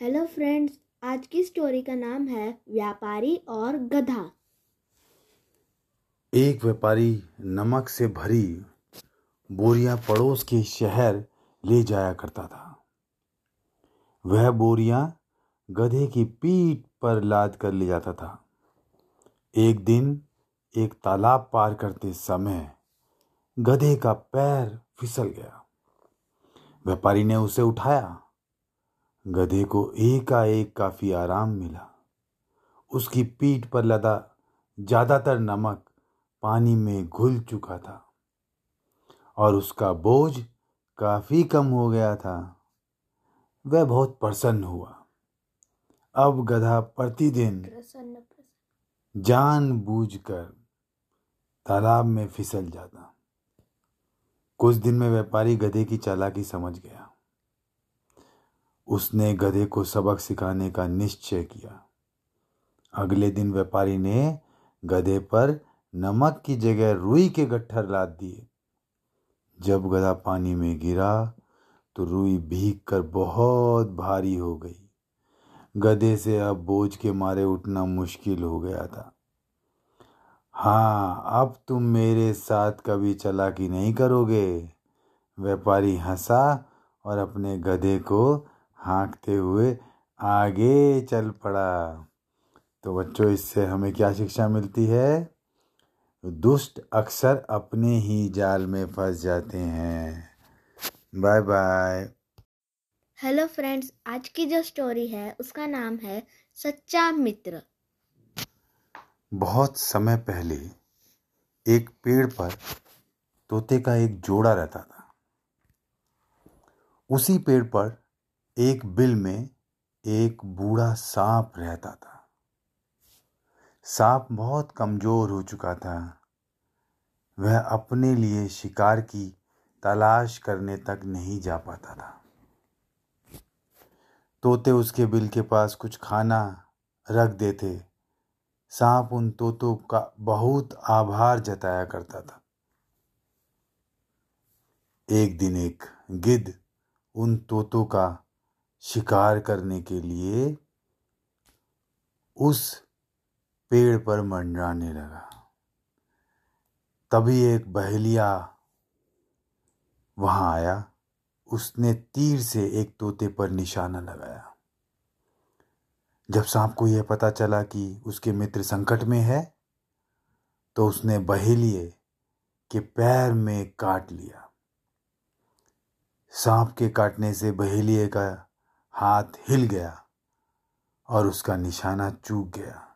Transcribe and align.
Hello 0.00 0.26
friends 0.26 0.78
आज 1.02 1.26
की 1.26 1.42
story 1.44 1.82
का 1.82 1.94
नाम 1.94 2.26
है 2.26 2.58
व्यापारी 2.70 3.36
और 3.48 3.76
गधा। 3.76 4.30
एक 6.34 6.64
व्यापारी 6.64 7.22
नमक 7.40 7.88
से 7.88 8.06
भरी 8.08 8.62
बोरियाँ 9.52 9.96
पड़ोस 9.96 10.42
के 10.42 10.62
शहर 10.62 11.24
ले 11.64 11.82
जाया 11.82 12.12
करता 12.12 12.46
था। 12.46 12.84
वह 14.26 14.50
बोरियाँ 14.50 15.20
गधे 15.70 16.06
की 16.06 16.24
पीठ 16.24 16.78
पर 17.02 17.22
लाद 17.22 17.56
कर 17.56 17.72
ले 17.72 17.86
जाता 17.86 18.12
था। 18.12 18.44
एक 19.54 19.84
दिन 19.84 20.22
एक 20.76 20.94
तालाब 20.94 21.50
पार 21.52 21.74
करते 21.74 22.12
समय 22.12 22.72
गधे 23.58 23.96
का 23.96 24.12
पैर 24.12 24.80
फिसल 25.00 25.28
गया। 25.28 25.64
व्यापारी 26.86 27.24
ने 27.24 27.36
उसे 27.36 27.62
उठाया 27.62 28.27
गधे 29.28 29.64
को 29.64 29.90
एकाएक 29.92 30.76
काफ़ी 30.76 31.12
आराम 31.12 31.48
मिला। 31.50 31.88
उसकी 32.92 33.22
पीठ 33.22 33.66
पर 33.66 33.84
लदा 33.84 34.14
ज़्यादातर 34.78 35.38
नमक 35.38 35.84
पानी 36.42 36.74
में 36.74 37.08
घुल 37.08 37.38
चुका 37.40 37.78
था 37.78 38.04
और 39.38 39.54
उसका 39.54 39.92
बोझ 39.92 40.38
काफ़ी 40.98 41.42
कम 41.44 41.66
हो 41.66 41.88
गया 41.88 42.14
था। 42.16 42.36
वह 43.64 43.84
बहुत 43.84 44.18
प्रसन्न 44.20 44.64
हुआ। 44.64 44.94
अब 46.14 46.44
गधा 46.44 46.80
प्रतिदिन 46.80 47.62
जान 49.14 49.70
बूझकर 49.80 50.44
तालाब 51.66 52.06
में 52.06 52.26
फिसल 52.28 52.68
जाता। 52.70 53.14
कुछ 54.60 54.76
दिन 54.76 54.94
में 54.94 55.08
व्यापारी 55.10 55.56
गधे 55.56 55.84
की 55.84 55.96
चालाकी 55.96 56.44
समझ 56.44 56.78
गया। 56.78 57.10
उसने 58.88 59.34
गधे 59.34 59.66
को 59.66 59.84
सबक 59.84 60.18
सिखाने 60.18 60.70
का 60.70 60.86
निश्चय 60.86 61.44
किया। 61.44 61.82
अगले 62.94 63.30
दिन 63.30 63.52
व्यापारी 63.52 63.98
ने 63.98 64.38
गधे 64.84 65.18
पर 65.18 65.60
नमक 65.94 66.42
की 66.46 66.56
जगह 66.56 66.92
रुई 66.92 67.28
के 67.28 67.46
गट्ठर 67.46 67.88
लाद 67.88 68.08
दिए। 68.08 68.46
जब 69.60 69.88
गधा 69.88 70.12
पानी 70.12 70.54
में 70.54 70.78
गिरा 70.78 71.32
तो 71.96 72.04
रुई 72.04 72.38
भीग 72.38 72.78
कर 72.88 73.02
बहुत 73.02 73.90
भारी 73.90 74.34
हो 74.34 74.56
गई। 74.56 74.90
गधे 75.76 76.16
से 76.16 76.38
अब 76.38 76.56
बोझ 76.56 76.96
के 76.96 77.12
मारे 77.12 77.44
उठना 77.44 77.84
मुश्किल 77.84 78.42
हो 78.42 78.60
गया 78.60 78.86
था। 78.86 79.12
हाँ 80.52 81.22
अब 81.26 81.54
तुम 81.68 81.82
मेरे 81.82 82.32
साथ 82.32 82.72
कभी 82.86 83.14
चलाकी 83.14 83.68
नहीं 83.68 83.94
करोगे। 83.94 84.72
व्यापारी 85.38 85.96
हंसा 85.96 86.64
और 87.04 87.18
अपने 87.18 87.58
गधे 87.58 87.98
को 87.98 88.48
हाँकते 88.78 89.34
हुए 89.34 89.78
आगे 90.20 91.00
चल 91.00 91.30
पड़ा। 91.30 92.06
तो 92.84 92.94
बच्चों 92.96 93.30
इससे 93.30 93.64
हमें 93.66 93.92
क्या 93.92 94.12
शिक्षा 94.12 94.48
मिलती 94.48 94.86
है? 94.86 95.34
दुष्ट 96.24 96.80
अक्सर 96.92 97.46
अपने 97.50 97.98
ही 97.98 98.28
जाल 98.28 98.66
में 98.66 98.86
फंस 98.86 99.16
जाते 99.16 99.58
हैं। 99.58 100.30
Bye 101.14 101.40
bye. 101.40 102.12
हेलो 103.22 103.46
फ्रेंड्स 103.46 103.92
आज 104.06 104.28
की 104.28 104.46
जो 104.46 104.62
स्टोरी 104.62 105.06
है 105.06 105.36
उसका 105.40 105.66
नाम 105.66 105.96
है 105.96 106.26
सच्चा 106.54 107.10
मित्र। 107.12 107.62
बहुत 109.34 109.78
समय 109.78 110.16
पहले 110.16 110.58
एक 111.66 111.90
पेड़ 112.04 112.26
पर 112.26 112.52
तोते 113.50 113.80
का 113.80 113.94
एक 113.94 114.20
जोड़ा 114.20 114.52
रहता 114.52 114.80
था। 114.80 115.14
उसी 117.10 117.38
पेड़ 117.38 117.64
पर 117.64 118.07
एक 118.58 118.86
बिल 118.86 119.14
में 119.14 119.50
एक 120.06 120.44
बूढ़ा 120.44 120.94
सांप 120.94 121.52
रहता 121.58 121.90
था। 121.90 122.28
सांप 123.82 124.28
बहुत 124.32 124.72
कमज़ोर 124.72 125.30
हो 125.30 125.42
चुका 125.42 125.74
था। 125.74 126.20
वह 127.38 127.58
अपने 127.58 128.14
लिए 128.14 128.48
शिकार 128.48 129.00
की 129.00 129.38
तलाश 129.82 130.38
करने 130.38 130.76
तक 130.76 131.00
नहीं 131.04 131.40
जा 131.40 131.56
पाता 131.56 131.94
था। 131.94 132.22
तोते 134.42 134.70
उसके 134.70 135.06
बिल 135.06 135.28
के 135.28 135.42
पास 135.42 135.74
कुछ 135.74 135.98
खाना 136.02 136.64
रख 137.10 137.30
देते। 137.30 137.84
सांप 138.70 139.12
उन 139.12 139.30
तोतों 139.30 139.76
का 139.76 140.14
बहुत 140.20 140.80
आभार 140.88 141.40
जताया 141.40 141.84
करता 141.84 142.20
था। 142.20 142.42
एक 145.08 145.38
दिन 145.38 145.56
एक 145.56 145.82
गिद्ध 146.10 146.54
उन 147.14 147.36
तोतों 147.36 147.84
का 147.84 148.24
शिकार 148.80 149.40
करने 149.40 149.82
के 149.82 150.00
लिए 150.00 150.56
उस 152.36 152.84
पेड़ 153.70 153.98
पर 153.98 154.22
मंडराने 154.22 154.92
लगा। 154.92 155.50
तभी 157.10 157.42
एक 157.42 157.72
बहेलिया 157.72 158.56
वहाँ 160.18 160.54
आया। 160.54 160.92
उसने 161.52 161.94
तीर 161.94 162.40
से 162.40 162.66
एक 162.80 162.96
तोते 162.98 163.28
पर 163.28 163.50
निशाना 163.50 164.00
लगाया। 164.00 164.54
जब 166.30 166.44
सांप 166.44 166.74
को 166.74 166.86
यह 166.86 167.02
पता 167.02 167.30
चला 167.30 167.62
कि 167.62 168.02
उसके 168.06 168.32
मित्र 168.32 168.62
संकट 168.62 169.02
में 169.02 169.20
है 169.20 169.54
तो 170.76 170.88
उसने 170.88 171.18
बहेलिए 171.18 171.94
के 172.70 172.80
पैर 172.80 173.32
में 173.32 173.72
काट 173.78 174.12
लिया। 174.12 174.50
सांप 176.30 176.74
के 176.78 176.88
काटने 176.88 177.34
से 177.34 177.52
बहेलिए 177.52 178.06
का 178.06 178.47
हाथ 179.00 179.24
हिल 179.48 179.64
गया 179.66 180.04
और 181.08 181.26
उसका 181.26 181.56
निशाना 181.56 182.10
चूक 182.10 182.48
गया। 182.48 182.88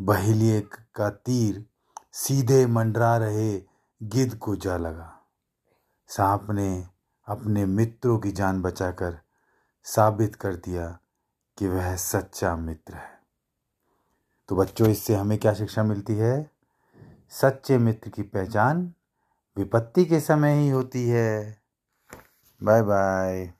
बहेलिए 0.00 0.60
का 0.94 1.10
तीर 1.10 1.66
सीधे 2.12 2.66
मंडरा 2.66 3.16
रहे 3.16 3.62
गिद्ध 4.02 4.38
को 4.38 4.56
जा 4.56 4.76
लगा। 4.76 5.20
सांप 6.08 6.50
ने 6.50 6.88
अपने 7.26 7.66
मित्रों 7.66 8.18
की 8.18 8.32
जान 8.32 8.62
बचाकर 8.62 9.20
साबित 9.84 10.36
कर 10.36 10.56
दिया 10.56 10.98
कि 11.58 11.68
वह 11.68 11.96
सच्चा 11.96 12.56
मित्र 12.56 12.94
है। 12.94 13.22
तो 14.48 14.56
बच्चों, 14.56 14.88
इससे 14.88 15.14
हमें 15.14 15.38
क्या 15.38 15.54
शिक्षा 15.54 15.82
मिलती 15.82 16.14
है? 16.14 16.50
सच्चे 17.30 17.78
मित्र 17.78 18.10
की 18.10 18.22
पहचान 18.22 18.94
विपत्ति 19.56 20.04
के 20.04 20.20
समय 20.20 20.52
ही 20.52 20.68
होती 20.68 21.08
है। 21.08 21.62
Bye 22.62 22.82
bye. 22.82 23.52